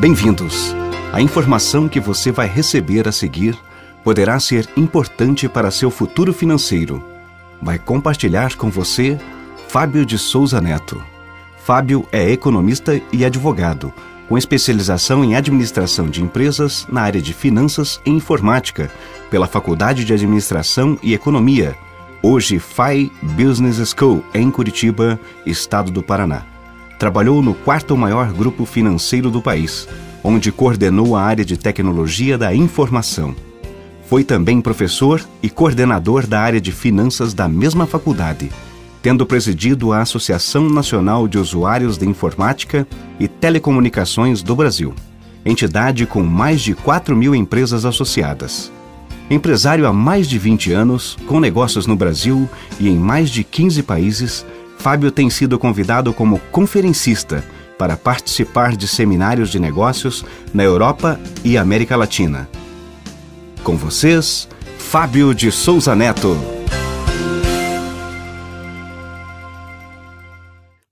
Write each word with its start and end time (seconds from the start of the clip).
Bem-vindos! 0.00 0.74
A 1.12 1.20
informação 1.20 1.86
que 1.86 2.00
você 2.00 2.32
vai 2.32 2.46
receber 2.46 3.06
a 3.06 3.12
seguir 3.12 3.54
poderá 4.02 4.40
ser 4.40 4.66
importante 4.74 5.46
para 5.46 5.70
seu 5.70 5.90
futuro 5.90 6.32
financeiro. 6.32 7.04
Vai 7.60 7.78
compartilhar 7.78 8.56
com 8.56 8.70
você 8.70 9.18
Fábio 9.68 10.06
de 10.06 10.16
Souza 10.16 10.58
Neto. 10.58 11.02
Fábio 11.62 12.08
é 12.10 12.30
economista 12.30 12.98
e 13.12 13.26
advogado, 13.26 13.92
com 14.26 14.38
especialização 14.38 15.22
em 15.22 15.36
administração 15.36 16.08
de 16.08 16.22
empresas 16.22 16.86
na 16.88 17.02
área 17.02 17.20
de 17.20 17.34
finanças 17.34 18.00
e 18.06 18.10
informática, 18.10 18.90
pela 19.30 19.46
Faculdade 19.46 20.04
de 20.04 20.14
Administração 20.14 20.98
e 21.02 21.12
Economia, 21.12 21.76
hoje 22.22 22.58
FAI 22.58 23.10
Business 23.22 23.94
School, 23.96 24.22
em 24.34 24.50
Curitiba, 24.50 25.18
estado 25.46 25.90
do 25.90 26.02
Paraná. 26.02 26.42
Trabalhou 26.98 27.40
no 27.40 27.54
quarto 27.54 27.96
maior 27.96 28.32
grupo 28.32 28.64
financeiro 28.66 29.30
do 29.30 29.40
país, 29.40 29.88
onde 30.22 30.52
coordenou 30.52 31.16
a 31.16 31.22
área 31.22 31.44
de 31.44 31.56
tecnologia 31.56 32.36
da 32.36 32.54
informação. 32.54 33.34
Foi 34.06 34.22
também 34.22 34.60
professor 34.60 35.24
e 35.42 35.48
coordenador 35.48 36.26
da 36.26 36.40
área 36.40 36.60
de 36.60 36.72
finanças 36.72 37.32
da 37.32 37.48
mesma 37.48 37.86
faculdade, 37.86 38.50
tendo 39.02 39.24
presidido 39.24 39.92
a 39.92 40.02
Associação 40.02 40.68
Nacional 40.68 41.26
de 41.26 41.38
Usuários 41.38 41.96
de 41.96 42.06
Informática 42.06 42.86
e 43.18 43.26
Telecomunicações 43.26 44.42
do 44.42 44.54
Brasil, 44.54 44.92
entidade 45.44 46.04
com 46.04 46.22
mais 46.22 46.60
de 46.60 46.74
4 46.74 47.16
mil 47.16 47.34
empresas 47.34 47.86
associadas. 47.86 48.70
Empresário 49.30 49.86
há 49.86 49.92
mais 49.92 50.28
de 50.28 50.40
20 50.40 50.72
anos, 50.72 51.16
com 51.28 51.38
negócios 51.38 51.86
no 51.86 51.94
Brasil 51.94 52.50
e 52.80 52.88
em 52.88 52.96
mais 52.96 53.30
de 53.30 53.44
15 53.44 53.80
países, 53.84 54.44
Fábio 54.76 55.12
tem 55.12 55.30
sido 55.30 55.56
convidado 55.56 56.12
como 56.12 56.40
conferencista 56.50 57.44
para 57.78 57.96
participar 57.96 58.76
de 58.76 58.88
seminários 58.88 59.48
de 59.48 59.60
negócios 59.60 60.24
na 60.52 60.64
Europa 60.64 61.20
e 61.44 61.56
América 61.56 61.94
Latina. 61.94 62.48
Com 63.62 63.76
vocês, 63.76 64.48
Fábio 64.78 65.32
de 65.32 65.52
Souza 65.52 65.94
Neto. 65.94 66.36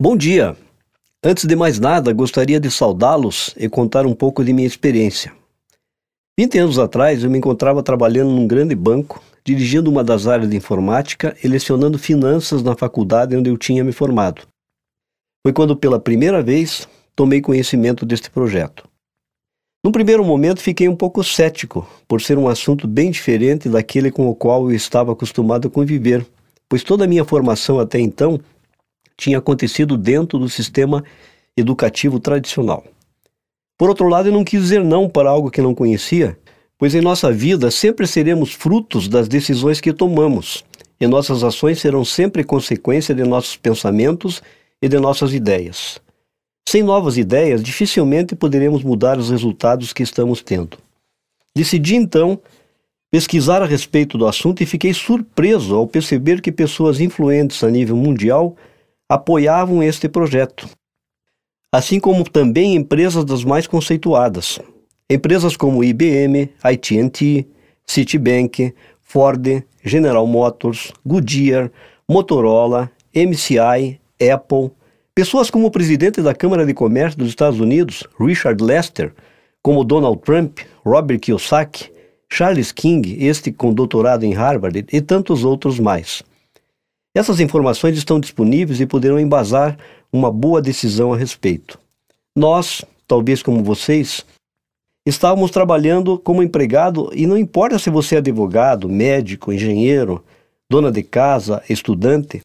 Bom 0.00 0.17
dia! 0.17 0.56
Antes 1.25 1.45
de 1.45 1.56
mais 1.56 1.80
nada, 1.80 2.12
gostaria 2.12 2.61
de 2.61 2.70
saudá-los 2.70 3.52
e 3.56 3.69
contar 3.69 4.06
um 4.06 4.14
pouco 4.14 4.45
de 4.45 4.52
minha 4.52 4.69
experiência. 4.69 5.38
20 6.39 6.56
anos 6.56 6.78
atrás, 6.78 7.25
eu 7.25 7.31
me 7.31 7.39
encontrava 7.39 7.83
trabalhando 7.83 8.31
num 8.31 8.47
grande 8.47 8.72
banco 8.72 9.20
dirigindo 9.44 9.91
uma 9.91 10.05
das 10.05 10.28
áreas 10.28 10.48
de 10.48 10.56
informática 10.56 11.36
e 11.42 11.48
lecionando 11.48 11.98
finanças 11.98 12.62
na 12.62 12.77
faculdade 12.77 13.34
onde 13.34 13.50
eu 13.50 13.58
tinha 13.58 13.83
me 13.83 13.91
formado. 13.91 14.42
Foi 15.45 15.53
quando, 15.53 15.77
pela 15.77 15.98
primeira 15.98 16.41
vez, 16.41 16.86
tomei 17.17 17.41
conhecimento 17.41 18.06
deste 18.06 18.30
projeto. 18.30 18.89
Num 19.84 19.91
primeiro 19.91 20.25
momento, 20.25 20.61
fiquei 20.61 20.89
um 20.89 20.95
pouco 20.95 21.25
cético, 21.25 21.84
por 22.06 22.20
ser 22.20 22.39
um 22.39 22.47
assunto 22.47 22.86
bem 22.86 23.11
diferente 23.11 23.69
daquele 23.69 24.12
com 24.12 24.28
o 24.28 24.34
qual 24.34 24.70
eu 24.70 24.77
estava 24.77 25.11
acostumado 25.11 25.67
a 25.67 25.70
conviver, 25.70 26.25
pois 26.69 26.84
toda 26.84 27.05
a 27.05 27.08
minha 27.08 27.25
formação 27.25 27.80
até 27.80 27.98
então 27.98 28.39
tinha 29.17 29.39
acontecido 29.39 29.97
dentro 29.97 30.39
do 30.39 30.48
sistema 30.48 31.02
educativo 31.56 32.20
tradicional. 32.20 32.84
Por 33.79 33.89
outro 33.89 34.09
lado, 34.09 34.29
eu 34.29 34.33
não 34.33 34.43
quis 34.43 34.61
dizer 34.61 34.83
não 34.83 35.09
para 35.09 35.31
algo 35.31 35.53
que 35.53 35.62
não 35.62 35.73
conhecia, 35.73 36.37
pois 36.77 36.97
em 36.97 37.01
nossa 37.01 37.31
vida 37.31 37.71
sempre 37.71 38.09
seremos 38.09 38.53
frutos 38.53 39.07
das 39.07 39.29
decisões 39.29 39.81
que 39.81 39.93
tomamos, 39.93 40.65
e 41.01 41.07
nossas 41.07 41.45
ações 41.45 41.79
serão 41.79 42.05
sempre 42.05 42.43
consequência 42.43 43.15
de 43.15 43.23
nossos 43.23 43.57
pensamentos 43.57 44.43
e 44.83 44.89
de 44.89 44.98
nossas 44.98 45.33
ideias. 45.33 46.01
Sem 46.69 46.83
novas 46.83 47.17
ideias, 47.17 47.62
dificilmente 47.62 48.35
poderemos 48.35 48.83
mudar 48.83 49.17
os 49.17 49.31
resultados 49.31 49.92
que 49.92 50.02
estamos 50.02 50.42
tendo. 50.42 50.77
Decidi 51.55 51.95
então 51.95 52.39
pesquisar 53.11 53.63
a 53.63 53.67
respeito 53.67 54.19
do 54.19 54.27
assunto 54.27 54.61
e 54.61 54.67
fiquei 54.67 54.92
surpreso 54.92 55.77
ao 55.77 55.86
perceber 55.86 56.41
que 56.41 56.52
pessoas 56.52 57.01
influentes 57.01 57.63
a 57.63 57.70
nível 57.70 57.97
mundial 57.97 58.57
apoiavam 59.08 59.83
este 59.83 60.08
projeto, 60.08 60.69
assim 61.73 62.01
como 62.01 62.24
também 62.24 62.74
empresas 62.74 63.24
das 63.24 63.45
mais 63.45 63.67
conceituadas, 63.67 64.58
Empresas 65.11 65.56
como 65.56 65.83
IBM, 65.83 66.51
AT&T, 66.62 67.46
Citibank, 67.86 68.74
Ford, 69.01 69.64
General 69.83 70.27
Motors, 70.27 70.92
Goodyear, 71.02 71.70
Motorola, 72.07 72.90
MCI, 73.14 73.98
Apple, 74.30 74.70
pessoas 75.14 75.48
como 75.51 75.68
o 75.68 75.70
presidente 75.70 76.20
da 76.20 76.34
Câmara 76.34 76.67
de 76.67 76.74
Comércio 76.74 77.18
dos 77.18 77.30
Estados 77.30 77.58
Unidos, 77.58 78.05
Richard 78.20 78.62
Lester, 78.62 79.14
como 79.62 79.83
Donald 79.83 80.20
Trump, 80.20 80.58
Robert 80.84 81.20
Kiyosaki, 81.20 81.90
Charles 82.30 82.70
King, 82.70 83.17
este 83.18 83.51
com 83.51 83.73
doutorado 83.73 84.24
em 84.24 84.34
Harvard, 84.34 84.84
e 84.92 85.01
tantos 85.01 85.42
outros 85.42 85.80
mais. 85.80 86.23
Essas 87.14 87.41
informações 87.41 87.96
estão 87.96 88.20
disponíveis 88.20 88.80
e 88.80 88.86
poderão 88.86 89.19
embasar 89.19 89.79
uma 90.13 90.30
boa 90.30 90.63
decisão 90.63 91.13
a 91.13 91.17
respeito. 91.17 91.79
Nós, 92.36 92.85
talvez 93.07 93.42
como 93.42 93.63
vocês, 93.63 94.24
Estávamos 95.08 95.51
trabalhando 95.51 96.19
como 96.19 96.42
empregado 96.42 97.11
e 97.14 97.27
não 97.27 97.39
importa 97.39 97.79
se 97.79 97.89
você 97.89 98.17
é 98.17 98.19
advogado, 98.19 98.91
médico, 98.91 99.51
engenheiro, 99.51 100.23
dona 100.70 100.92
de 100.92 101.02
casa, 101.02 101.63
estudante, 101.67 102.42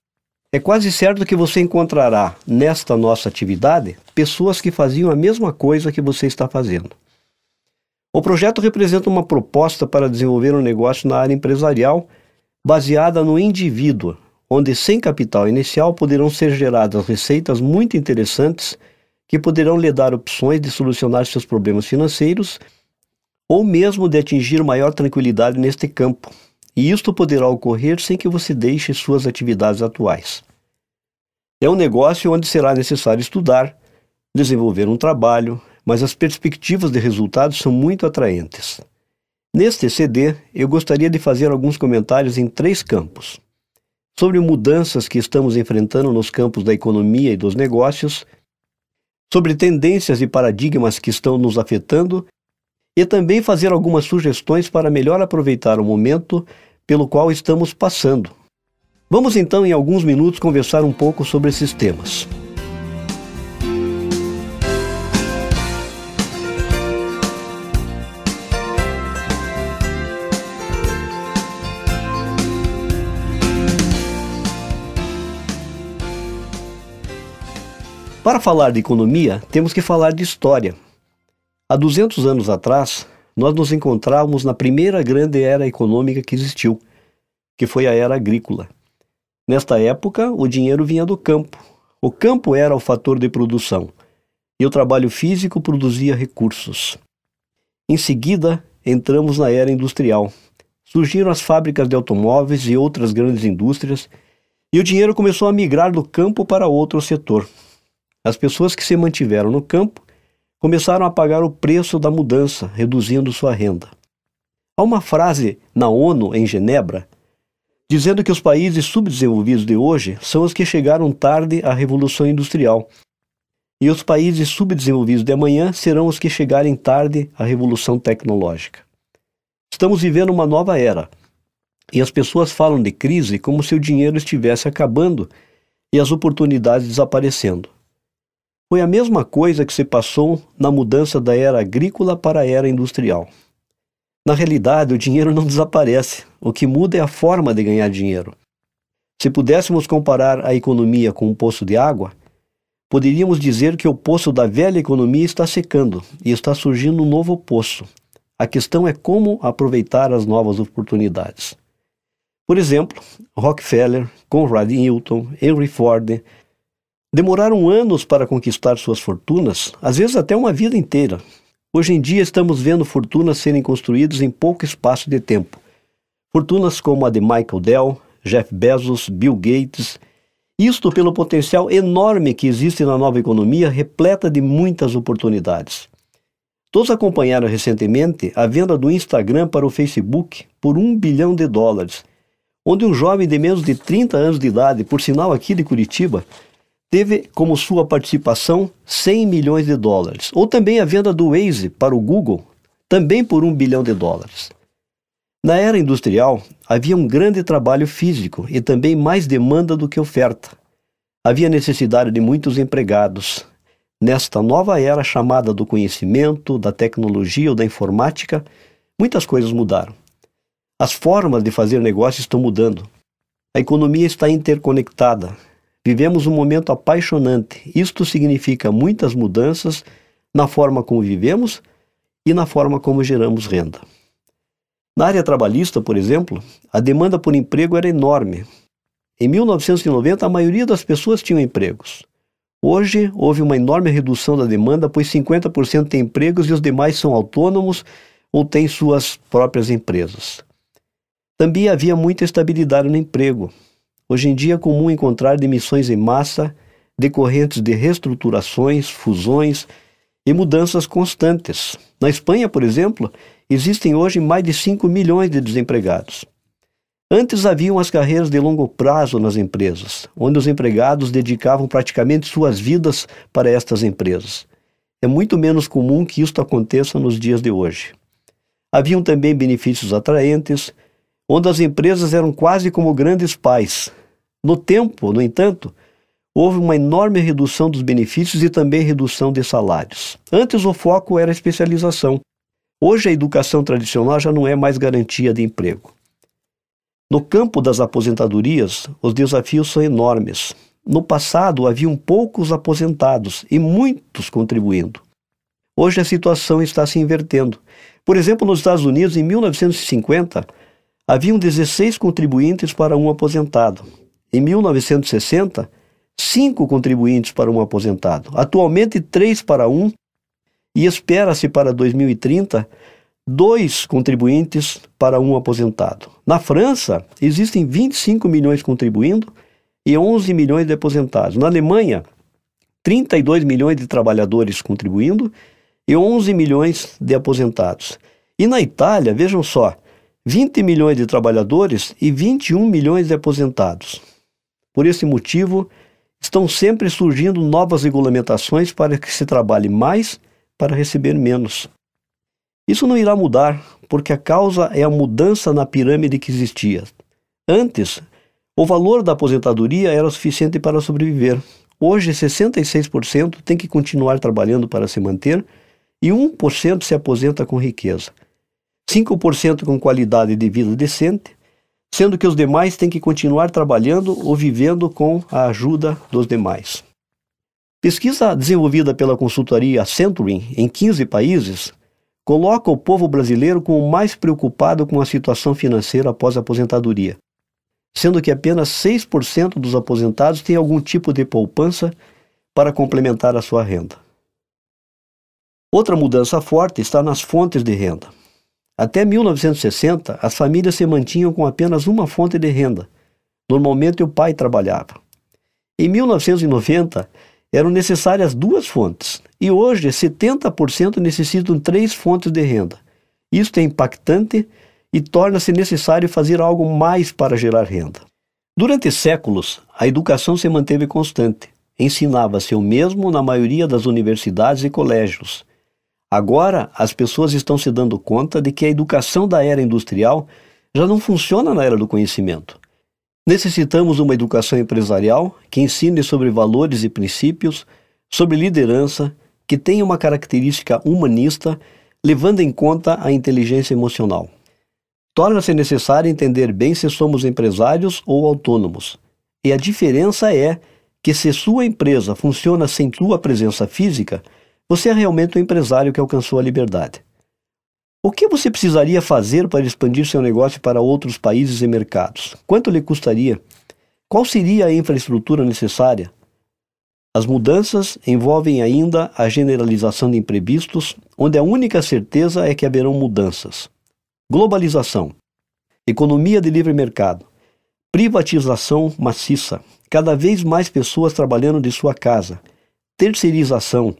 é 0.49 0.59
quase 0.61 0.89
certo 0.89 1.25
que 1.25 1.35
você 1.35 1.59
encontrará 1.59 2.37
nesta 2.47 2.95
nossa 2.95 3.27
atividade 3.27 3.97
pessoas 4.15 4.61
que 4.61 4.71
faziam 4.71 5.11
a 5.11 5.15
mesma 5.15 5.51
coisa 5.51 5.91
que 5.91 5.99
você 5.99 6.25
está 6.25 6.47
fazendo. 6.47 6.91
O 8.15 8.21
projeto 8.21 8.61
representa 8.61 9.09
uma 9.09 9.25
proposta 9.25 9.85
para 9.85 10.09
desenvolver 10.09 10.55
um 10.55 10.61
negócio 10.61 11.09
na 11.09 11.17
área 11.17 11.33
empresarial 11.33 12.07
baseada 12.65 13.25
no 13.25 13.37
indivíduo, 13.37 14.15
onde 14.55 14.75
sem 14.75 14.99
capital 14.99 15.49
inicial 15.49 15.95
poderão 15.95 16.29
ser 16.29 16.51
geradas 16.51 17.07
receitas 17.07 17.59
muito 17.59 17.97
interessantes 17.97 18.77
que 19.27 19.39
poderão 19.39 19.75
lhe 19.75 19.91
dar 19.91 20.13
opções 20.13 20.61
de 20.61 20.69
solucionar 20.69 21.25
seus 21.25 21.43
problemas 21.43 21.87
financeiros 21.87 22.59
ou 23.49 23.63
mesmo 23.63 24.07
de 24.07 24.19
atingir 24.19 24.63
maior 24.63 24.93
tranquilidade 24.93 25.57
neste 25.57 25.87
campo. 25.87 26.29
E 26.75 26.91
isto 26.91 27.11
poderá 27.11 27.47
ocorrer 27.47 27.99
sem 27.99 28.15
que 28.15 28.29
você 28.29 28.53
deixe 28.53 28.93
suas 28.93 29.25
atividades 29.25 29.81
atuais. 29.81 30.43
É 31.59 31.67
um 31.67 31.75
negócio 31.75 32.31
onde 32.31 32.45
será 32.45 32.75
necessário 32.75 33.21
estudar, 33.21 33.75
desenvolver 34.35 34.87
um 34.87 34.97
trabalho, 34.97 35.59
mas 35.83 36.03
as 36.03 36.13
perspectivas 36.13 36.91
de 36.91 36.99
resultados 36.99 37.57
são 37.57 37.71
muito 37.71 38.05
atraentes. 38.05 38.79
Neste 39.55 39.89
CD, 39.89 40.35
eu 40.53 40.67
gostaria 40.67 41.09
de 41.09 41.17
fazer 41.17 41.49
alguns 41.49 41.75
comentários 41.75 42.37
em 42.37 42.47
três 42.47 42.83
campos: 42.83 43.41
sobre 44.19 44.39
mudanças 44.39 45.07
que 45.07 45.17
estamos 45.17 45.57
enfrentando 45.57 46.11
nos 46.11 46.29
campos 46.29 46.63
da 46.63 46.73
economia 46.73 47.31
e 47.31 47.37
dos 47.37 47.55
negócios 47.55 48.25
sobre 49.33 49.55
tendências 49.55 50.21
e 50.21 50.27
paradigmas 50.27 50.99
que 50.99 51.09
estão 51.09 51.39
nos 51.39 51.57
afetando 51.57 52.25
e 52.95 53.03
também 53.05 53.41
fazer 53.41 53.71
algumas 53.71 54.05
sugestões 54.05 54.69
para 54.69 54.91
melhor 54.91 55.19
aproveitar 55.21 55.79
o 55.79 55.83
momento 55.83 56.45
pelo 56.85 57.07
qual 57.07 57.31
estamos 57.31 57.73
passando. 57.73 58.29
Vamos 59.09 59.35
então, 59.35 59.65
em 59.65 59.71
alguns 59.71 60.03
minutos, 60.03 60.39
conversar 60.39 60.83
um 60.83 60.93
pouco 60.93 61.25
sobre 61.25 61.49
esses 61.49 61.73
temas. 61.73 62.27
Para 78.23 78.39
falar 78.39 78.71
de 78.71 78.79
economia, 78.79 79.43
temos 79.51 79.73
que 79.73 79.81
falar 79.81 80.13
de 80.13 80.23
história. 80.23 80.73
Há 81.67 81.75
200 81.75 82.25
anos 82.25 82.49
atrás, 82.49 83.05
nós 83.35 83.53
nos 83.53 83.73
encontrávamos 83.73 84.45
na 84.45 84.53
primeira 84.53 85.03
grande 85.03 85.43
era 85.43 85.67
econômica 85.67 86.21
que 86.21 86.33
existiu, 86.33 86.79
que 87.57 87.67
foi 87.67 87.85
a 87.85 87.93
era 87.93 88.15
agrícola. 88.15 88.69
Nesta 89.45 89.77
época, 89.77 90.31
o 90.31 90.47
dinheiro 90.47 90.85
vinha 90.85 91.05
do 91.05 91.17
campo. 91.17 91.57
O 92.01 92.09
campo 92.09 92.55
era 92.55 92.73
o 92.73 92.79
fator 92.79 93.19
de 93.19 93.27
produção 93.27 93.89
e 94.57 94.65
o 94.65 94.69
trabalho 94.69 95.09
físico 95.09 95.59
produzia 95.59 96.15
recursos. 96.15 96.97
Em 97.89 97.97
seguida, 97.97 98.63
entramos 98.85 99.37
na 99.37 99.51
era 99.51 99.69
industrial. 99.69 100.31
Surgiram 100.85 101.29
as 101.29 101.41
fábricas 101.41 101.89
de 101.89 101.95
automóveis 101.97 102.65
e 102.69 102.77
outras 102.77 103.11
grandes 103.11 103.43
indústrias, 103.43 104.09
e 104.71 104.79
o 104.79 104.83
dinheiro 104.83 105.13
começou 105.13 105.49
a 105.49 105.53
migrar 105.53 105.91
do 105.91 106.05
campo 106.05 106.45
para 106.45 106.67
outro 106.67 107.01
setor. 107.01 107.45
As 108.25 108.37
pessoas 108.37 108.73
que 108.73 108.83
se 108.83 108.95
mantiveram 108.95 109.51
no 109.51 109.61
campo 109.61 110.01
começaram 110.57 111.05
a 111.05 111.11
pagar 111.11 111.43
o 111.43 111.51
preço 111.51 111.99
da 111.99 112.09
mudança, 112.09 112.67
reduzindo 112.67 113.33
sua 113.33 113.53
renda. 113.53 113.89
Há 114.77 114.83
uma 114.83 115.01
frase 115.01 115.59
na 115.75 115.89
ONU, 115.89 116.33
em 116.33 116.47
Genebra, 116.47 117.07
dizendo 117.91 118.23
que 118.23 118.31
os 118.31 118.39
países 118.39 118.85
subdesenvolvidos 118.85 119.65
de 119.65 119.75
hoje 119.75 120.17
são 120.21 120.43
os 120.43 120.53
que 120.53 120.65
chegaram 120.65 121.11
tarde 121.11 121.61
à 121.65 121.73
Revolução 121.73 122.25
Industrial. 122.25 122.87
E 123.81 123.89
os 123.89 124.01
países 124.01 124.47
subdesenvolvidos 124.47 125.25
de 125.25 125.33
amanhã 125.33 125.73
serão 125.73 126.07
os 126.07 126.17
que 126.17 126.29
chegarem 126.29 126.77
tarde 126.77 127.29
à 127.37 127.43
Revolução 127.43 127.99
Tecnológica. 127.99 128.79
Estamos 129.71 130.01
vivendo 130.01 130.29
uma 130.29 130.47
nova 130.47 130.79
era. 130.79 131.09
E 131.91 132.01
as 132.01 132.09
pessoas 132.09 132.53
falam 132.53 132.81
de 132.81 132.91
crise 132.91 133.37
como 133.37 133.61
se 133.61 133.75
o 133.75 133.79
dinheiro 133.79 134.15
estivesse 134.15 134.67
acabando 134.67 135.29
e 135.93 135.99
as 135.99 136.09
oportunidades 136.09 136.87
desaparecendo. 136.87 137.69
Foi 138.73 138.81
a 138.81 138.87
mesma 138.87 139.23
coisa 139.23 139.67
que 139.67 139.71
se 139.71 139.85
passou 139.85 140.41
na 140.57 140.71
mudança 140.71 141.21
da 141.21 141.37
era 141.37 141.59
agrícola 141.59 142.17
para 142.17 142.39
a 142.39 142.47
era 142.47 142.67
industrial. 142.67 143.27
Na 144.25 144.33
realidade, 144.33 144.95
o 144.95 144.97
dinheiro 144.97 145.31
não 145.31 145.45
desaparece, 145.45 146.23
o 146.41 146.51
que 146.51 146.65
muda 146.65 146.97
é 146.97 146.99
a 146.99 147.05
forma 147.05 147.53
de 147.53 147.63
ganhar 147.63 147.87
dinheiro. 147.87 148.33
Se 149.21 149.29
pudéssemos 149.29 149.85
comparar 149.85 150.43
a 150.43 150.55
economia 150.55 151.13
com 151.13 151.27
um 151.27 151.35
poço 151.35 151.63
de 151.63 151.77
água, 151.77 152.13
poderíamos 152.89 153.39
dizer 153.39 153.77
que 153.77 153.87
o 153.87 153.93
poço 153.93 154.31
da 154.31 154.47
velha 154.47 154.79
economia 154.79 155.23
está 155.23 155.45
secando 155.45 156.03
e 156.25 156.31
está 156.31 156.55
surgindo 156.55 157.03
um 157.03 157.07
novo 157.07 157.37
poço. 157.37 157.85
A 158.39 158.47
questão 158.47 158.87
é 158.87 158.93
como 158.93 159.37
aproveitar 159.43 160.11
as 160.11 160.25
novas 160.25 160.59
oportunidades. 160.59 161.55
Por 162.47 162.57
exemplo, 162.57 162.99
Rockefeller, 163.37 164.09
Conrad 164.27 164.71
Hilton, 164.71 165.27
Henry 165.39 165.67
Ford 165.67 166.23
demoraram 167.13 167.69
anos 167.69 168.03
para 168.03 168.25
conquistar 168.25 168.77
suas 168.77 168.99
fortunas, 168.99 169.71
às 169.81 169.97
vezes 169.97 170.15
até 170.15 170.35
uma 170.35 170.51
vida 170.51 170.75
inteira, 170.75 171.19
Hoje 171.75 171.91
em 171.91 171.99
dia 171.99 172.21
estamos 172.21 172.61
vendo 172.61 172.85
fortunas 172.85 173.39
serem 173.39 173.59
construídas 173.59 174.21
em 174.21 174.29
pouco 174.29 174.63
espaço 174.63 175.09
de 175.09 175.19
tempo. 175.19 175.59
Fortunas 176.31 176.79
como 176.79 177.03
a 177.03 177.09
de 177.09 177.19
Michael 177.19 177.59
Dell, 177.59 178.01
Jeff 178.23 178.53
Bezos, 178.53 179.09
Bill 179.09 179.35
Gates, 179.35 179.99
isto 180.59 180.91
pelo 180.91 181.11
potencial 181.11 181.71
enorme 181.71 182.35
que 182.35 182.45
existe 182.45 182.85
na 182.85 182.95
nova 182.95 183.17
economia, 183.17 183.71
repleta 183.71 184.29
de 184.29 184.39
muitas 184.39 184.95
oportunidades. 184.95 185.89
Todos 186.71 186.91
acompanharam 186.91 187.47
recentemente 187.47 188.31
a 188.35 188.45
venda 188.45 188.77
do 188.77 188.91
Instagram 188.91 189.47
para 189.47 189.65
o 189.65 189.71
Facebook 189.71 190.45
por 190.61 190.77
um 190.77 190.95
bilhão 190.95 191.33
de 191.33 191.47
dólares, 191.47 192.05
onde 192.63 192.85
um 192.85 192.93
jovem 192.93 193.27
de 193.27 193.39
menos 193.39 193.63
de 193.63 193.73
30 193.73 194.15
anos 194.15 194.37
de 194.37 194.45
idade, 194.45 194.83
por 194.83 195.01
sinal 195.01 195.33
aqui 195.33 195.55
de 195.55 195.63
Curitiba, 195.63 196.23
teve 196.93 197.27
como 197.33 197.57
sua 197.57 197.87
participação 197.87 198.69
100 198.85 199.25
milhões 199.25 199.65
de 199.65 199.75
dólares. 199.75 200.29
Ou 200.31 200.45
também 200.45 200.79
a 200.79 200.85
venda 200.85 201.11
do 201.11 201.31
Waze 201.31 201.67
para 201.67 201.95
o 201.95 201.99
Google, 201.99 202.45
também 202.87 203.25
por 203.25 203.43
um 203.43 203.51
bilhão 203.51 203.81
de 203.81 203.95
dólares. 203.95 204.51
Na 205.43 205.57
era 205.57 205.75
industrial, 205.75 206.43
havia 206.69 206.95
um 206.95 207.07
grande 207.07 207.43
trabalho 207.43 207.87
físico 207.87 208.45
e 208.47 208.61
também 208.61 208.95
mais 208.95 209.25
demanda 209.25 209.75
do 209.75 209.89
que 209.89 209.99
oferta. 209.99 210.51
Havia 211.25 211.49
necessidade 211.49 212.11
de 212.11 212.21
muitos 212.21 212.59
empregados. 212.59 213.43
Nesta 213.99 214.43
nova 214.43 214.79
era 214.79 215.03
chamada 215.03 215.51
do 215.51 215.65
conhecimento, 215.65 216.59
da 216.59 216.71
tecnologia 216.71 217.49
ou 217.49 217.55
da 217.55 217.65
informática, 217.65 218.45
muitas 219.01 219.25
coisas 219.25 219.51
mudaram. 219.51 219.95
As 220.79 220.93
formas 220.93 221.41
de 221.41 221.49
fazer 221.49 221.79
negócio 221.79 222.21
estão 222.21 222.39
mudando. 222.39 222.87
A 223.57 223.59
economia 223.59 224.05
está 224.05 224.29
interconectada 224.29 225.35
Vivemos 225.85 226.25
um 226.25 226.31
momento 226.31 226.71
apaixonante. 226.71 227.69
Isto 227.75 228.05
significa 228.05 228.71
muitas 228.71 229.13
mudanças 229.13 229.83
na 230.33 230.47
forma 230.47 230.81
como 230.81 231.01
vivemos 231.01 231.61
e 232.25 232.33
na 232.33 232.45
forma 232.45 232.79
como 232.79 233.03
geramos 233.03 233.45
renda. 233.45 233.81
Na 234.95 235.07
área 235.07 235.23
trabalhista, 235.23 235.81
por 235.81 235.97
exemplo, 235.97 236.41
a 236.71 236.79
demanda 236.79 237.19
por 237.19 237.35
emprego 237.35 237.75
era 237.75 237.89
enorme. 237.89 238.45
Em 239.19 239.27
1990, 239.27 240.25
a 240.25 240.29
maioria 240.29 240.65
das 240.65 240.83
pessoas 240.83 241.21
tinham 241.21 241.39
empregos. 241.39 242.03
Hoje, 242.61 243.11
houve 243.13 243.41
uma 243.41 243.57
enorme 243.57 243.91
redução 243.91 244.37
da 244.37 244.45
demanda, 244.45 244.87
pois 244.87 245.07
50% 245.07 245.89
têm 245.89 246.01
empregos 246.01 246.47
e 246.47 246.53
os 246.53 246.61
demais 246.61 246.97
são 246.97 247.13
autônomos 247.13 247.83
ou 248.31 248.45
têm 248.45 248.67
suas 248.69 249.17
próprias 249.29 249.69
empresas. 249.69 250.41
Também 251.37 251.67
havia 251.67 251.95
muita 251.95 252.23
estabilidade 252.23 252.87
no 252.87 252.95
emprego. 252.95 253.51
Hoje 254.07 254.29
em 254.29 254.35
dia 254.35 254.55
é 254.55 254.57
comum 254.57 254.89
encontrar 254.89 255.37
demissões 255.37 255.89
em 255.89 255.95
massa 255.95 256.55
decorrentes 256.97 257.61
de 257.61 257.73
reestruturações, 257.73 258.89
fusões 258.89 259.67
e 260.25 260.33
mudanças 260.33 260.85
constantes. 260.85 261.75
Na 261.99 262.09
Espanha, 262.09 262.47
por 262.47 262.63
exemplo, 262.63 263.11
existem 263.49 263.95
hoje 263.95 264.19
mais 264.19 264.43
de 264.43 264.53
5 264.53 264.87
milhões 264.87 265.29
de 265.29 265.41
desempregados. 265.41 266.25
Antes 267.11 267.45
haviam 267.45 267.77
as 267.77 267.91
carreiras 267.91 268.29
de 268.29 268.39
longo 268.39 268.67
prazo 268.67 269.19
nas 269.19 269.35
empresas, 269.35 270.07
onde 270.17 270.39
os 270.39 270.47
empregados 270.47 271.11
dedicavam 271.11 271.67
praticamente 271.67 272.27
suas 272.27 272.59
vidas 272.59 273.07
para 273.31 273.49
estas 273.49 273.83
empresas. 273.83 274.47
É 275.01 275.07
muito 275.07 275.37
menos 275.37 275.67
comum 275.67 276.05
que 276.05 276.21
isto 276.21 276.41
aconteça 276.41 276.97
nos 276.97 277.19
dias 277.19 277.41
de 277.41 277.51
hoje. 277.51 277.93
Haviam 278.71 279.03
também 279.03 279.35
benefícios 279.35 279.93
atraentes, 279.93 280.73
onde 281.27 281.49
as 281.49 281.59
empresas 281.59 282.13
eram 282.13 282.31
quase 282.31 282.69
como 282.69 282.93
grandes 282.93 283.35
pais. 283.35 283.91
No 284.43 284.57
tempo, 284.57 285.13
no 285.13 285.21
entanto, 285.21 285.73
houve 286.35 286.57
uma 286.57 286.75
enorme 286.75 287.19
redução 287.19 287.69
dos 287.69 287.81
benefícios 287.81 288.43
e 288.43 288.49
também 288.49 288.81
redução 288.81 289.31
de 289.31 289.43
salários. 289.43 290.17
Antes 290.31 290.65
o 290.65 290.73
foco 290.73 291.17
era 291.19 291.31
a 291.31 291.33
especialização. 291.33 292.19
Hoje 292.81 293.09
a 293.09 293.11
educação 293.11 293.63
tradicional 293.63 294.19
já 294.19 294.31
não 294.31 294.47
é 294.47 294.55
mais 294.55 294.77
garantia 294.77 295.33
de 295.33 295.41
emprego. 295.41 295.93
No 297.09 297.21
campo 297.21 297.61
das 297.61 297.79
aposentadorias, 297.79 298.87
os 299.01 299.13
desafios 299.13 299.71
são 299.71 299.81
enormes. 299.81 300.53
No 300.85 301.01
passado 301.01 301.67
haviam 301.67 301.95
poucos 301.95 302.51
aposentados 302.51 303.45
e 303.49 303.57
muitos 303.57 304.29
contribuindo. 304.29 304.99
Hoje 305.77 306.01
a 306.01 306.05
situação 306.05 306.61
está 306.61 306.85
se 306.85 306.99
invertendo. 306.99 307.59
Por 308.03 308.17
exemplo, 308.17 308.45
nos 308.45 308.59
Estados 308.59 308.83
Unidos, 308.83 309.15
em 309.15 309.23
1950, 309.23 310.45
haviam 311.07 311.37
16 311.37 311.97
contribuintes 311.97 312.73
para 312.73 312.97
um 312.97 313.09
aposentado. 313.09 313.83
Em 314.31 314.41
1960, 314.41 315.69
cinco 316.19 316.67
contribuintes 316.67 317.31
para 317.31 317.51
um 317.51 317.59
aposentado. 317.61 318.31
Atualmente, 318.33 318.99
três 318.99 319.41
para 319.41 319.67
um. 319.67 319.91
E 320.75 320.85
espera-se 320.85 321.47
para 321.47 321.71
2030 321.71 322.67
dois 323.25 323.85
contribuintes 323.85 324.81
para 324.99 325.19
um 325.19 325.35
aposentado. 325.35 326.09
Na 326.25 326.39
França, 326.39 327.05
existem 327.21 327.65
25 327.65 328.27
milhões 328.27 328.61
contribuindo 328.61 329.31
e 329.85 329.97
11 329.97 330.33
milhões 330.33 330.67
de 330.67 330.73
aposentados. 330.73 331.37
Na 331.37 331.47
Alemanha, 331.47 332.03
32 332.81 333.43
milhões 333.43 333.77
de 333.77 333.87
trabalhadores 333.87 334.61
contribuindo 334.61 335.31
e 335.87 335.95
11 335.95 336.33
milhões 336.33 336.95
de 336.99 337.15
aposentados. 337.15 337.97
E 338.37 338.45
na 338.45 338.59
Itália, 338.59 339.13
vejam 339.13 339.41
só, 339.41 339.75
20 340.25 340.63
milhões 340.63 340.95
de 340.95 341.05
trabalhadores 341.05 341.93
e 341.99 342.09
21 342.09 342.65
milhões 342.65 343.07
de 343.07 343.13
aposentados. 343.13 344.01
Por 344.71 344.85
esse 344.85 345.05
motivo, 345.05 345.69
estão 346.21 346.47
sempre 346.47 346.89
surgindo 346.89 347.41
novas 347.41 347.83
regulamentações 347.83 348.71
para 348.71 348.97
que 348.97 349.11
se 349.11 349.25
trabalhe 349.25 349.67
mais 349.67 350.17
para 350.57 350.73
receber 350.73 351.13
menos. 351.13 351.67
Isso 352.65 352.87
não 352.87 352.97
irá 352.97 353.13
mudar, 353.17 353.61
porque 353.89 354.13
a 354.13 354.17
causa 354.17 354.71
é 354.73 354.81
a 354.81 354.89
mudança 354.89 355.51
na 355.51 355.65
pirâmide 355.65 356.17
que 356.17 356.31
existia. 356.31 356.85
Antes, 357.45 358.01
o 358.57 358.65
valor 358.65 359.03
da 359.03 359.11
aposentadoria 359.11 359.91
era 359.91 360.09
suficiente 360.09 360.57
para 360.57 360.79
sobreviver. 360.79 361.37
Hoje, 361.77 362.11
66% 362.11 363.41
tem 363.43 363.57
que 363.57 363.67
continuar 363.67 364.19
trabalhando 364.19 364.69
para 364.69 364.87
se 364.87 365.01
manter 365.01 365.43
e 366.01 366.07
1% 366.11 366.81
se 366.81 366.95
aposenta 366.95 367.45
com 367.45 367.57
riqueza. 367.57 368.11
5% 368.89 369.65
com 369.65 369.79
qualidade 369.79 370.35
de 370.35 370.49
vida 370.49 370.75
decente, 370.75 371.35
sendo 371.93 372.17
que 372.17 372.27
os 372.27 372.35
demais 372.35 372.75
têm 372.75 372.89
que 372.89 372.99
continuar 372.99 373.51
trabalhando 373.51 374.17
ou 374.25 374.35
vivendo 374.35 374.89
com 374.89 375.23
a 375.31 375.45
ajuda 375.45 375.97
dos 376.11 376.25
demais. 376.25 376.83
Pesquisa 377.81 378.35
desenvolvida 378.35 378.95
pela 378.95 379.17
consultoria 379.17 379.85
Century 379.85 380.53
em 380.57 380.67
15 380.67 381.05
países 381.05 381.73
coloca 382.25 382.71
o 382.71 382.77
povo 382.77 383.07
brasileiro 383.07 383.61
como 383.61 383.91
mais 383.91 384.15
preocupado 384.15 384.87
com 384.87 385.01
a 385.01 385.05
situação 385.05 385.53
financeira 385.53 386.09
após 386.09 386.37
a 386.37 386.39
aposentadoria, 386.39 387.17
sendo 387.95 388.21
que 388.21 388.31
apenas 388.31 388.69
6% 388.69 389.59
dos 389.59 389.75
aposentados 389.75 390.41
têm 390.41 390.55
algum 390.55 390.79
tipo 390.79 391.11
de 391.11 391.25
poupança 391.25 391.91
para 392.55 392.71
complementar 392.71 393.35
a 393.35 393.41
sua 393.41 393.63
renda. 393.63 393.97
Outra 395.71 395.95
mudança 395.95 396.39
forte 396.39 396.81
está 396.81 397.03
nas 397.03 397.19
fontes 397.19 397.63
de 397.63 397.73
renda. 397.73 398.07
Até 398.77 399.05
1960, 399.05 400.19
as 400.21 400.35
famílias 400.35 400.75
se 400.75 400.85
mantinham 400.85 401.31
com 401.31 401.45
apenas 401.45 401.85
uma 401.85 402.07
fonte 402.07 402.39
de 402.39 402.49
renda. 402.49 402.89
Normalmente 403.49 404.01
o 404.01 404.07
pai 404.07 404.33
trabalhava. 404.33 405.01
Em 405.79 405.87
1990, 405.87 407.07
eram 407.51 407.69
necessárias 407.69 408.33
duas 408.33 408.65
fontes, 408.65 409.21
e 409.39 409.51
hoje 409.51 409.89
70% 409.89 410.97
necessitam 410.97 411.59
três 411.59 411.93
fontes 411.93 412.31
de 412.31 412.41
renda. 412.41 412.79
Isto 413.31 413.59
é 413.59 413.63
impactante 413.63 414.47
e 414.91 415.01
torna-se 415.01 415.51
necessário 415.51 416.09
fazer 416.09 416.41
algo 416.41 416.67
mais 416.75 417.11
para 417.11 417.37
gerar 417.37 417.63
renda. 417.63 418.01
Durante 418.57 418.91
séculos, 418.91 419.61
a 419.77 419.87
educação 419.87 420.37
se 420.37 420.47
manteve 420.49 420.87
constante. 420.87 421.49
Ensinava-se 421.79 422.53
o 422.53 422.61
mesmo 422.61 423.09
na 423.09 423.21
maioria 423.23 423.67
das 423.67 423.87
universidades 423.87 424.63
e 424.63 424.69
colégios. 424.69 425.43
Agora, 426.13 426.69
as 426.75 426.93
pessoas 426.93 427.33
estão 427.33 427.57
se 427.57 427.71
dando 427.71 427.97
conta 427.97 428.39
de 428.39 428.51
que 428.51 428.67
a 428.67 428.69
educação 428.69 429.27
da 429.27 429.43
era 429.43 429.59
industrial 429.59 430.27
já 430.71 430.85
não 430.85 430.99
funciona 430.99 431.55
na 431.55 431.65
era 431.65 431.75
do 431.75 431.87
conhecimento. 431.87 432.59
Necessitamos 433.27 433.97
uma 433.97 434.13
educação 434.13 434.59
empresarial 434.59 435.35
que 435.49 435.59
ensine 435.59 436.03
sobre 436.03 436.29
valores 436.29 436.83
e 436.83 436.89
princípios, 436.89 437.65
sobre 438.11 438.37
liderança, 438.37 439.11
que 439.47 439.57
tenha 439.57 439.83
uma 439.83 439.97
característica 439.97 440.79
humanista, 440.87 441.59
levando 442.05 442.41
em 442.41 442.51
conta 442.51 442.99
a 443.01 443.11
inteligência 443.11 443.73
emocional. 443.73 444.29
Torna-se 445.15 445.51
necessário 445.51 446.11
entender 446.11 446.53
bem 446.53 446.75
se 446.75 446.87
somos 446.91 447.25
empresários 447.25 448.03
ou 448.05 448.27
autônomos. 448.27 448.99
E 449.43 449.51
a 449.51 449.57
diferença 449.57 450.31
é 450.31 450.59
que 451.01 451.11
se 451.11 451.33
sua 451.33 451.65
empresa 451.65 452.13
funciona 452.13 452.67
sem 452.67 452.91
sua 452.95 453.17
presença 453.17 453.65
física, 453.65 454.21
você 454.75 454.89
é 454.89 454.93
realmente 454.93 455.37
um 455.37 455.41
empresário 455.41 455.93
que 455.93 455.99
alcançou 455.99 456.39
a 456.39 456.41
liberdade. 456.41 457.05
O 458.03 458.11
que 458.11 458.27
você 458.27 458.49
precisaria 458.49 459.03
fazer 459.03 459.47
para 459.47 459.63
expandir 459.63 460.03
seu 460.03 460.19
negócio 460.19 460.59
para 460.59 460.81
outros 460.81 461.15
países 461.15 461.61
e 461.61 461.67
mercados? 461.67 462.35
Quanto 462.47 462.71
lhe 462.71 462.81
custaria? 462.81 463.39
Qual 464.09 464.25
seria 464.25 464.65
a 464.65 464.73
infraestrutura 464.73 465.45
necessária? 465.45 466.11
As 467.15 467.27
mudanças 467.27 467.99
envolvem 468.07 468.63
ainda 468.63 469.11
a 469.15 469.29
generalização 469.29 470.09
de 470.09 470.17
imprevistos, 470.17 470.95
onde 471.15 471.37
a 471.37 471.43
única 471.43 471.79
certeza 471.83 472.47
é 472.47 472.55
que 472.55 472.65
haverão 472.65 472.95
mudanças. 472.95 473.69
Globalização, 474.27 475.11
economia 475.87 476.41
de 476.41 476.49
livre 476.49 476.73
mercado, 476.73 477.27
privatização 477.91 478.91
maciça, 478.97 479.63
cada 479.87 480.15
vez 480.15 480.43
mais 480.43 480.67
pessoas 480.67 481.13
trabalhando 481.13 481.61
de 481.61 481.71
sua 481.71 481.93
casa, 481.93 482.41
terceirização, 482.97 483.95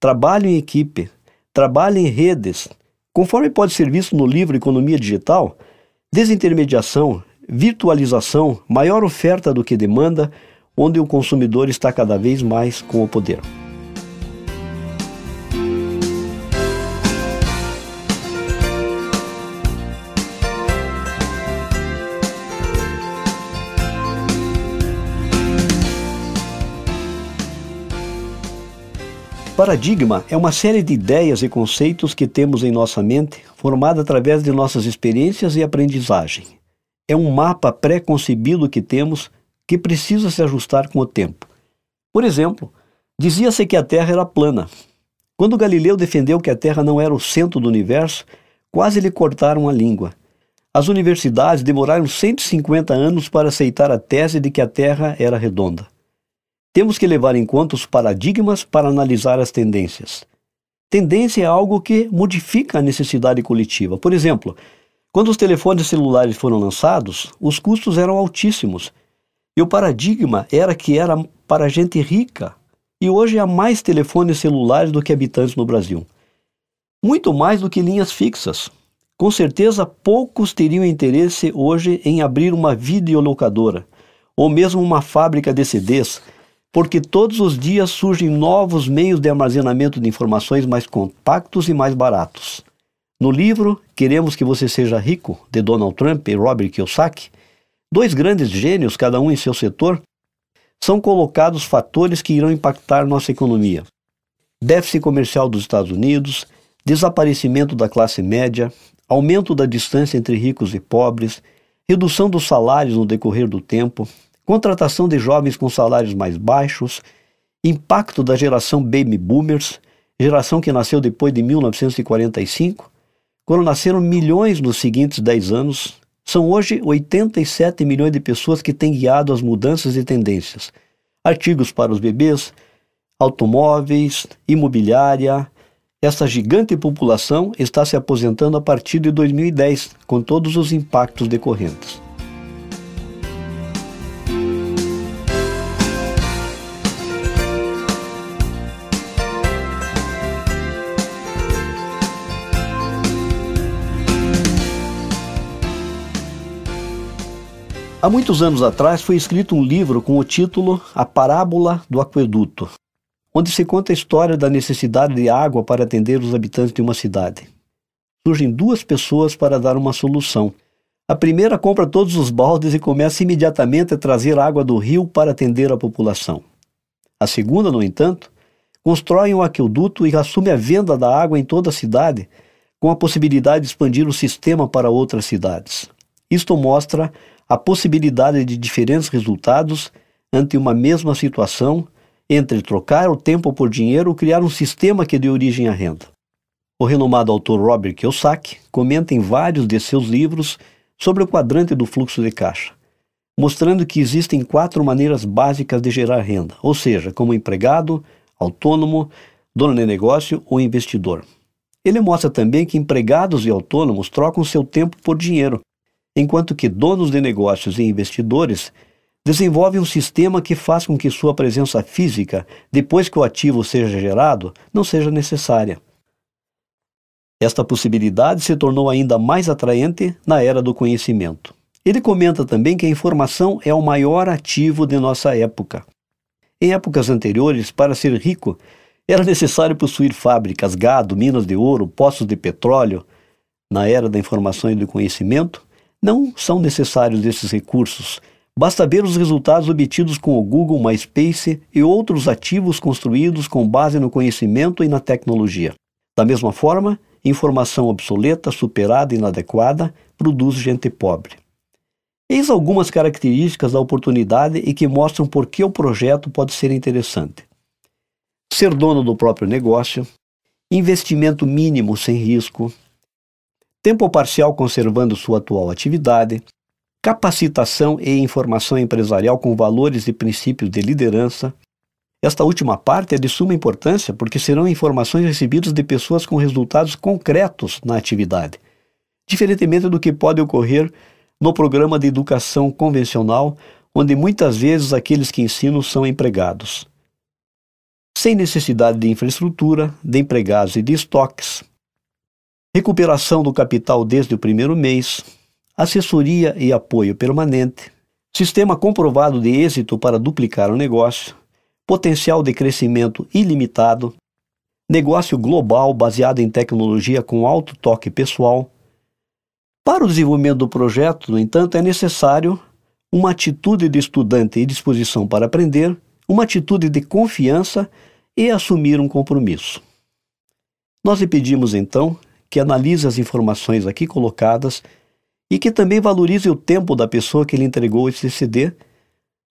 trabalho 0.00 0.48
em 0.48 0.56
equipe, 0.56 1.08
trabalho 1.52 1.98
em 1.98 2.06
redes, 2.06 2.68
Conforme 3.12 3.50
pode 3.50 3.72
ser 3.72 3.90
visto 3.90 4.16
no 4.16 4.24
livro 4.24 4.56
Economia 4.56 4.96
Digital, 4.96 5.58
desintermediação, 6.12 7.22
virtualização, 7.48 8.60
maior 8.68 9.02
oferta 9.02 9.52
do 9.52 9.64
que 9.64 9.76
demanda, 9.76 10.30
onde 10.76 11.00
o 11.00 11.06
consumidor 11.06 11.68
está 11.68 11.92
cada 11.92 12.16
vez 12.16 12.40
mais 12.40 12.80
com 12.80 13.02
o 13.02 13.08
poder. 13.08 13.40
Paradigma 29.60 30.24
é 30.30 30.34
uma 30.34 30.52
série 30.52 30.82
de 30.82 30.94
ideias 30.94 31.42
e 31.42 31.48
conceitos 31.48 32.14
que 32.14 32.26
temos 32.26 32.64
em 32.64 32.70
nossa 32.70 33.02
mente, 33.02 33.42
formada 33.56 34.00
através 34.00 34.42
de 34.42 34.50
nossas 34.50 34.86
experiências 34.86 35.54
e 35.54 35.62
aprendizagem. 35.62 36.46
É 37.06 37.14
um 37.14 37.30
mapa 37.30 37.70
pré-concebido 37.70 38.70
que 38.70 38.80
temos 38.80 39.30
que 39.68 39.76
precisa 39.76 40.30
se 40.30 40.42
ajustar 40.42 40.88
com 40.88 40.98
o 40.98 41.04
tempo. 41.04 41.46
Por 42.10 42.24
exemplo, 42.24 42.72
dizia-se 43.20 43.66
que 43.66 43.76
a 43.76 43.82
Terra 43.84 44.10
era 44.10 44.24
plana. 44.24 44.66
Quando 45.36 45.58
Galileu 45.58 45.94
defendeu 45.94 46.40
que 46.40 46.48
a 46.48 46.56
Terra 46.56 46.82
não 46.82 46.98
era 46.98 47.12
o 47.12 47.20
centro 47.20 47.60
do 47.60 47.68
universo, 47.68 48.24
quase 48.72 48.98
lhe 48.98 49.10
cortaram 49.10 49.68
a 49.68 49.72
língua. 49.74 50.14
As 50.72 50.88
universidades 50.88 51.62
demoraram 51.62 52.06
150 52.06 52.94
anos 52.94 53.28
para 53.28 53.48
aceitar 53.48 53.90
a 53.90 53.98
tese 53.98 54.40
de 54.40 54.50
que 54.50 54.62
a 54.62 54.66
Terra 54.66 55.16
era 55.18 55.36
redonda. 55.36 55.86
Temos 56.72 56.98
que 56.98 57.06
levar 57.06 57.34
em 57.34 57.44
conta 57.44 57.74
os 57.74 57.84
paradigmas 57.84 58.62
para 58.62 58.88
analisar 58.88 59.40
as 59.40 59.50
tendências. 59.50 60.24
Tendência 60.88 61.42
é 61.42 61.46
algo 61.46 61.80
que 61.80 62.08
modifica 62.12 62.78
a 62.78 62.82
necessidade 62.82 63.42
coletiva. 63.42 63.98
Por 63.98 64.12
exemplo, 64.12 64.56
quando 65.12 65.28
os 65.28 65.36
telefones 65.36 65.88
celulares 65.88 66.36
foram 66.36 66.58
lançados, 66.58 67.32
os 67.40 67.58
custos 67.58 67.98
eram 67.98 68.16
altíssimos. 68.16 68.92
E 69.56 69.62
o 69.62 69.66
paradigma 69.66 70.46
era 70.52 70.72
que 70.72 70.96
era 70.96 71.16
para 71.46 71.68
gente 71.68 72.00
rica. 72.00 72.54
E 73.02 73.10
hoje 73.10 73.36
há 73.38 73.46
mais 73.46 73.82
telefones 73.82 74.38
celulares 74.38 74.92
do 74.92 75.02
que 75.02 75.12
habitantes 75.12 75.56
no 75.56 75.64
Brasil. 75.64 76.06
Muito 77.04 77.34
mais 77.34 77.60
do 77.60 77.68
que 77.68 77.82
linhas 77.82 78.12
fixas. 78.12 78.70
Com 79.18 79.30
certeza, 79.30 79.84
poucos 79.84 80.52
teriam 80.52 80.84
interesse 80.84 81.50
hoje 81.52 82.00
em 82.04 82.22
abrir 82.22 82.54
uma 82.54 82.76
videolocadora 82.76 83.86
ou 84.36 84.48
mesmo 84.48 84.80
uma 84.80 85.02
fábrica 85.02 85.52
de 85.52 85.64
CDs 85.64 86.22
porque 86.72 87.00
todos 87.00 87.40
os 87.40 87.58
dias 87.58 87.90
surgem 87.90 88.28
novos 88.28 88.88
meios 88.88 89.20
de 89.20 89.28
armazenamento 89.28 90.00
de 90.00 90.08
informações 90.08 90.64
mais 90.64 90.86
compactos 90.86 91.68
e 91.68 91.74
mais 91.74 91.94
baratos. 91.94 92.62
No 93.20 93.30
livro 93.30 93.80
Queremos 93.94 94.34
que 94.34 94.44
você 94.44 94.68
seja 94.68 94.98
rico, 94.98 95.46
de 95.50 95.60
Donald 95.60 95.94
Trump 95.94 96.26
e 96.28 96.34
Robert 96.34 96.70
Kiyosaki, 96.70 97.30
dois 97.92 98.14
grandes 98.14 98.48
gênios, 98.48 98.96
cada 98.96 99.20
um 99.20 99.30
em 99.30 99.36
seu 99.36 99.52
setor, 99.52 100.00
são 100.82 100.98
colocados 101.00 101.64
fatores 101.64 102.22
que 102.22 102.32
irão 102.32 102.50
impactar 102.50 103.06
nossa 103.06 103.30
economia. 103.30 103.84
Déficit 104.62 105.02
comercial 105.02 105.48
dos 105.50 105.60
Estados 105.60 105.90
Unidos, 105.90 106.46
desaparecimento 106.84 107.76
da 107.76 107.88
classe 107.88 108.22
média, 108.22 108.72
aumento 109.06 109.54
da 109.54 109.66
distância 109.66 110.16
entre 110.16 110.36
ricos 110.36 110.74
e 110.74 110.80
pobres, 110.80 111.42
redução 111.88 112.30
dos 112.30 112.46
salários 112.46 112.96
no 112.96 113.04
decorrer 113.04 113.48
do 113.48 113.60
tempo, 113.60 114.08
contratação 114.50 115.06
de 115.06 115.16
jovens 115.16 115.56
com 115.56 115.70
salários 115.70 116.12
mais 116.12 116.36
baixos, 116.36 117.00
impacto 117.62 118.20
da 118.24 118.34
geração 118.34 118.82
baby 118.82 119.16
boomers, 119.16 119.78
geração 120.18 120.60
que 120.60 120.72
nasceu 120.72 121.00
depois 121.00 121.32
de 121.32 121.40
1945, 121.40 122.90
quando 123.44 123.62
nasceram 123.62 124.00
milhões 124.00 124.60
nos 124.60 124.78
seguintes 124.78 125.20
10 125.20 125.52
anos, 125.52 126.00
são 126.24 126.50
hoje 126.50 126.80
87 126.82 127.84
milhões 127.84 128.10
de 128.10 128.18
pessoas 128.18 128.60
que 128.60 128.72
têm 128.72 128.90
guiado 128.90 129.32
as 129.32 129.40
mudanças 129.40 129.94
e 129.94 130.02
tendências. 130.02 130.72
Artigos 131.22 131.70
para 131.70 131.92
os 131.92 132.00
bebês, 132.00 132.52
automóveis, 133.20 134.26
imobiliária. 134.48 135.46
Essa 136.02 136.26
gigante 136.26 136.76
população 136.76 137.52
está 137.56 137.84
se 137.84 137.94
aposentando 137.94 138.56
a 138.56 138.60
partir 138.60 138.98
de 138.98 139.12
2010, 139.12 139.90
com 140.08 140.20
todos 140.20 140.56
os 140.56 140.72
impactos 140.72 141.28
decorrentes. 141.28 142.02
Há 158.02 158.08
muitos 158.08 158.40
anos 158.40 158.62
atrás 158.62 159.02
foi 159.02 159.14
escrito 159.14 159.54
um 159.54 159.62
livro 159.62 160.00
com 160.00 160.16
o 160.16 160.24
título 160.24 160.80
A 160.94 161.04
Parábola 161.04 161.82
do 161.90 162.00
Aqueduto, 162.00 162.66
onde 163.34 163.50
se 163.50 163.62
conta 163.62 163.92
a 163.92 163.94
história 163.94 164.38
da 164.38 164.48
necessidade 164.48 165.14
de 165.14 165.28
água 165.28 165.62
para 165.62 165.84
atender 165.84 166.18
os 166.18 166.34
habitantes 166.34 166.72
de 166.72 166.80
uma 166.80 166.94
cidade. 166.94 167.46
Surgem 168.26 168.50
duas 168.50 168.82
pessoas 168.82 169.36
para 169.36 169.60
dar 169.60 169.76
uma 169.76 169.92
solução. 169.92 170.50
A 171.06 171.14
primeira 171.14 171.58
compra 171.58 171.86
todos 171.86 172.16
os 172.16 172.30
baldes 172.30 172.72
e 172.72 172.78
começa 172.78 173.22
imediatamente 173.22 173.92
a 173.92 173.98
trazer 173.98 174.38
água 174.38 174.64
do 174.64 174.78
rio 174.78 175.06
para 175.06 175.32
atender 175.32 175.70
a 175.70 175.76
população. 175.76 176.42
A 177.20 177.26
segunda, 177.26 177.70
no 177.70 177.82
entanto, 177.82 178.32
constrói 178.82 179.34
um 179.34 179.42
aqueduto 179.42 180.06
e 180.06 180.16
assume 180.16 180.50
a 180.50 180.56
venda 180.56 180.96
da 180.96 181.14
água 181.14 181.38
em 181.38 181.44
toda 181.44 181.68
a 181.68 181.72
cidade, 181.72 182.30
com 182.80 182.90
a 182.90 182.96
possibilidade 182.96 183.66
de 183.66 183.66
expandir 183.66 184.08
o 184.08 184.12
sistema 184.12 184.66
para 184.66 184.88
outras 184.88 185.26
cidades. 185.26 185.90
Isto 186.30 186.56
mostra 186.56 187.12
a 187.50 187.58
possibilidade 187.58 188.44
de 188.44 188.56
diferentes 188.56 189.08
resultados 189.08 189.90
ante 190.32 190.56
uma 190.56 190.72
mesma 190.72 191.16
situação 191.16 191.88
entre 192.28 192.62
trocar 192.62 193.10
o 193.10 193.16
tempo 193.16 193.52
por 193.52 193.68
dinheiro 193.68 194.10
ou 194.10 194.14
criar 194.14 194.40
um 194.40 194.48
sistema 194.48 195.04
que 195.04 195.18
dê 195.18 195.28
origem 195.28 195.66
à 195.66 195.72
renda. 195.72 196.06
O 196.80 196.84
renomado 196.84 197.32
autor 197.32 197.60
Robert 197.60 197.92
Kiyosaki 197.96 198.58
comenta 198.70 199.14
em 199.14 199.18
vários 199.18 199.66
de 199.66 199.80
seus 199.80 200.06
livros 200.06 200.60
sobre 200.96 201.24
o 201.24 201.26
quadrante 201.26 201.74
do 201.74 201.86
fluxo 201.86 202.22
de 202.22 202.30
caixa, 202.30 202.72
mostrando 203.36 203.84
que 203.84 203.98
existem 203.98 204.44
quatro 204.44 204.84
maneiras 204.84 205.24
básicas 205.24 205.82
de 205.82 205.90
gerar 205.90 206.20
renda, 206.20 206.54
ou 206.62 206.72
seja, 206.72 207.12
como 207.12 207.34
empregado, 207.34 208.04
autônomo, 208.38 209.10
dono 209.54 209.74
de 209.74 209.84
negócio 209.84 210.40
ou 210.46 210.60
investidor. 210.60 211.24
Ele 211.84 212.00
mostra 212.00 212.30
também 212.30 212.64
que 212.64 212.78
empregados 212.78 213.44
e 213.44 213.50
autônomos 213.50 214.08
trocam 214.08 214.44
seu 214.44 214.62
tempo 214.62 214.96
por 215.02 215.18
dinheiro, 215.18 215.60
enquanto 216.14 216.54
que 216.54 216.68
donos 216.68 217.10
de 217.10 217.20
negócios 217.20 217.78
e 217.78 217.82
investidores 217.82 218.72
desenvolvem 219.24 219.80
um 219.80 219.84
sistema 219.84 220.40
que 220.40 220.54
faz 220.54 220.86
com 220.86 220.96
que 220.96 221.10
sua 221.10 221.34
presença 221.34 221.82
física, 221.82 222.46
depois 222.72 223.08
que 223.08 223.18
o 223.18 223.22
ativo 223.22 223.62
seja 223.62 224.00
gerado, 224.00 224.52
não 224.72 224.82
seja 224.82 225.10
necessária. 225.10 225.80
Esta 227.40 227.64
possibilidade 227.64 228.42
se 228.42 228.56
tornou 228.56 228.90
ainda 228.90 229.18
mais 229.18 229.48
atraente 229.48 230.14
na 230.26 230.42
era 230.42 230.60
do 230.60 230.74
conhecimento. 230.74 231.54
Ele 231.84 232.00
comenta 232.00 232.44
também 232.44 232.76
que 232.76 232.84
a 232.84 232.90
informação 232.90 233.58
é 233.64 233.72
o 233.72 233.80
maior 233.80 234.28
ativo 234.28 234.86
de 234.86 234.98
nossa 234.98 235.34
época. 235.34 235.84
Em 236.60 236.74
épocas 236.74 237.08
anteriores, 237.08 237.70
para 237.70 237.94
ser 237.94 238.14
rico, 238.20 238.58
era 239.08 239.24
necessário 239.24 239.74
possuir 239.74 240.12
fábricas, 240.12 240.74
gado, 240.74 241.16
minas 241.16 241.46
de 241.46 241.56
ouro, 241.56 241.86
poços 241.86 242.26
de 242.26 242.36
petróleo. 242.36 243.06
Na 243.72 243.88
era 243.88 244.08
da 244.08 244.18
informação 244.18 244.70
e 244.70 244.74
do 244.74 244.86
conhecimento, 244.86 245.66
não 246.02 246.32
são 246.36 246.58
necessários 246.58 247.24
esses 247.24 247.50
recursos. 247.50 248.20
Basta 248.58 248.86
ver 248.86 249.04
os 249.04 249.16
resultados 249.16 249.68
obtidos 249.68 250.18
com 250.18 250.38
o 250.38 250.42
Google, 250.42 250.82
MySpace 250.82 251.60
e 251.74 251.82
outros 251.82 252.28
ativos 252.28 252.80
construídos 252.80 253.46
com 253.46 253.66
base 253.66 253.98
no 253.98 254.10
conhecimento 254.10 254.82
e 254.82 254.88
na 254.88 255.00
tecnologia. 255.00 255.74
Da 256.16 256.24
mesma 256.24 256.52
forma, 256.52 256.98
informação 257.24 257.88
obsoleta, 257.88 258.50
superada 258.50 259.14
e 259.14 259.18
inadequada 259.18 259.94
produz 260.16 260.56
gente 260.56 260.90
pobre. 260.90 261.36
Eis 262.28 262.50
algumas 262.50 262.90
características 262.90 263.72
da 263.72 263.80
oportunidade 263.80 264.58
e 264.58 264.72
que 264.74 264.86
mostram 264.86 265.26
por 265.26 265.46
que 265.46 265.64
o 265.64 265.70
projeto 265.70 266.30
pode 266.30 266.52
ser 266.52 266.70
interessante 266.70 267.50
ser 268.52 268.74
dono 268.74 269.02
do 269.02 269.16
próprio 269.16 269.48
negócio, 269.48 270.06
investimento 270.70 271.46
mínimo 271.46 271.96
sem 271.96 272.16
risco, 272.16 272.72
tempo 273.82 274.08
parcial 274.08 274.54
conservando 274.54 275.16
sua 275.16 275.38
atual 275.38 275.70
atividade, 275.70 276.42
capacitação 277.02 277.98
e 278.00 278.18
informação 278.18 278.78
empresarial 278.78 279.38
com 279.38 279.56
valores 279.56 280.06
e 280.06 280.12
princípios 280.12 280.70
de 280.70 280.80
liderança. 280.80 281.52
Esta 282.22 282.44
última 282.44 282.76
parte 282.76 283.14
é 283.14 283.18
de 283.18 283.28
suma 283.28 283.54
importância 283.54 284.12
porque 284.12 284.38
serão 284.38 284.68
informações 284.68 285.24
recebidas 285.24 285.72
de 285.72 285.82
pessoas 285.82 286.26
com 286.26 286.36
resultados 286.36 286.94
concretos 286.94 287.80
na 287.84 287.96
atividade, 287.96 288.58
diferentemente 289.26 289.88
do 289.88 289.98
que 289.98 290.12
pode 290.12 290.40
ocorrer 290.40 290.92
no 291.40 291.54
programa 291.54 291.98
de 291.98 292.06
educação 292.06 292.70
convencional, 292.70 293.56
onde 293.94 294.14
muitas 294.14 294.58
vezes 294.58 294.92
aqueles 294.92 295.30
que 295.30 295.40
ensinam 295.40 295.80
são 295.80 296.06
empregados 296.06 296.86
sem 298.20 298.34
necessidade 298.34 298.98
de 298.98 299.08
infraestrutura, 299.08 299.94
de 300.04 300.18
empregados 300.18 300.76
e 300.76 300.82
de 300.82 300.92
estoques, 300.92 301.64
recuperação 302.74 303.42
do 303.42 303.52
capital 303.52 304.04
desde 304.04 304.34
o 304.34 304.38
primeiro 304.38 304.76
mês, 304.76 305.24
assessoria 305.76 306.54
e 306.56 306.72
apoio 306.72 307.14
permanente, 307.14 307.90
sistema 308.34 308.76
comprovado 308.76 309.40
de 309.40 309.50
êxito 309.50 309.98
para 309.98 310.18
duplicar 310.18 310.70
o 310.70 310.76
negócio, 310.76 311.34
potencial 311.86 312.42
de 312.42 312.54
crescimento 312.54 313.26
ilimitado, 313.34 314.14
negócio 314.88 315.36
global 315.36 315.92
baseado 315.92 316.38
em 316.38 316.48
tecnologia 316.48 317.22
com 317.22 317.46
alto 317.46 317.76
toque 317.76 318.10
pessoal. 318.10 318.70
Para 319.84 320.04
o 320.04 320.06
desenvolvimento 320.06 320.58
do 320.58 320.68
projeto, 320.68 321.32
no 321.32 321.38
entanto, 321.38 321.76
é 321.76 321.82
necessário 321.82 322.60
uma 323.12 323.32
atitude 323.32 323.88
de 323.88 323.98
estudante 323.98 324.60
e 324.60 324.66
disposição 324.66 325.26
para 325.26 325.46
aprender, 325.46 325.96
uma 326.28 326.44
atitude 326.44 326.88
de 326.88 327.00
confiança 327.00 327.90
e 328.36 328.48
assumir 328.50 329.00
um 329.00 329.08
compromisso. 329.08 329.82
Nós 331.04 331.18
lhe 331.18 331.26
pedimos 331.26 331.74
então 331.74 332.16
que 332.50 332.58
analise 332.58 333.06
as 333.06 333.16
informações 333.18 333.86
aqui 333.86 334.06
colocadas 334.06 334.82
e 335.50 335.58
que 335.58 335.70
também 335.70 336.00
valorize 336.00 336.50
o 336.50 336.56
tempo 336.56 336.96
da 336.96 337.06
pessoa 337.06 337.46
que 337.46 337.56
lhe 337.56 337.64
entregou 337.64 338.08
esse 338.08 338.30
CD, 338.30 338.72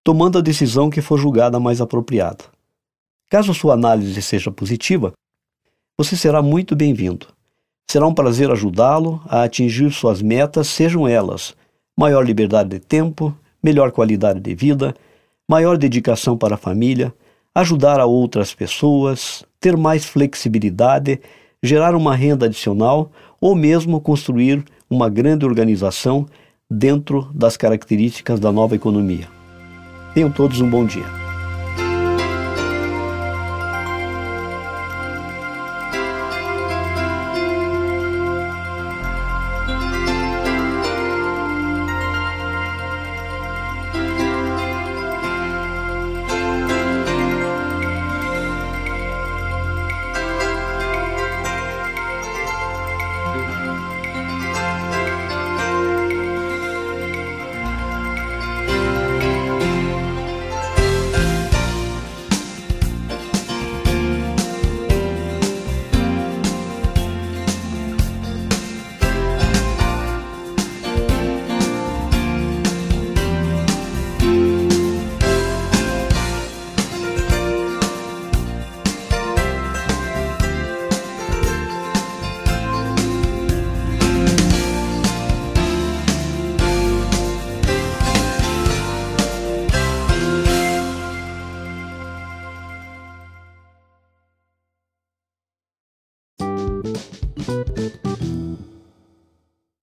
tomando 0.04 0.38
a 0.38 0.42
decisão 0.42 0.90
que 0.90 1.02
for 1.02 1.18
julgada 1.18 1.60
mais 1.60 1.82
apropriada. 1.82 2.46
Caso 3.30 3.54
sua 3.54 3.74
análise 3.74 4.22
seja 4.22 4.52
positiva, 4.52 5.14
você 5.98 6.16
será 6.16 6.42
muito 6.42 6.76
bem-vindo. 6.76 7.28
Será 7.90 8.06
um 8.06 8.14
prazer 8.14 8.52
ajudá-lo 8.52 9.22
a 9.26 9.44
atingir 9.44 9.92
suas 9.92 10.22
metas, 10.22 10.68
sejam 10.68 11.08
elas 11.08 11.56
maior 12.00 12.26
liberdade 12.26 12.70
de 12.70 12.80
tempo, 12.80 13.36
melhor 13.62 13.92
qualidade 13.92 14.40
de 14.40 14.56
vida, 14.56 14.96
maior 15.46 15.78
dedicação 15.78 16.38
para 16.38 16.56
a 16.56 16.58
família, 16.58 17.14
ajudar 17.54 18.00
a 18.00 18.06
outras 18.06 18.54
pessoas, 18.54 19.44
ter 19.60 19.76
mais 19.76 20.06
flexibilidade, 20.06 21.20
gerar 21.62 21.96
uma 21.96 22.16
renda 22.16 22.46
adicional 22.46 23.12
ou 23.40 23.56
mesmo 23.56 24.00
construir 24.00 24.64
uma 24.90 25.10
grande 25.10 25.46
organização 25.46 26.26
dentro 26.70 27.30
das 27.34 27.58
características 27.58 28.40
da 28.40 28.52
nova 28.52 28.76
economia. 28.76 29.28
Tenham 30.14 30.32
todos 30.32 30.62
um 30.62 30.70
bom 30.70 30.86
dia. 30.86 31.29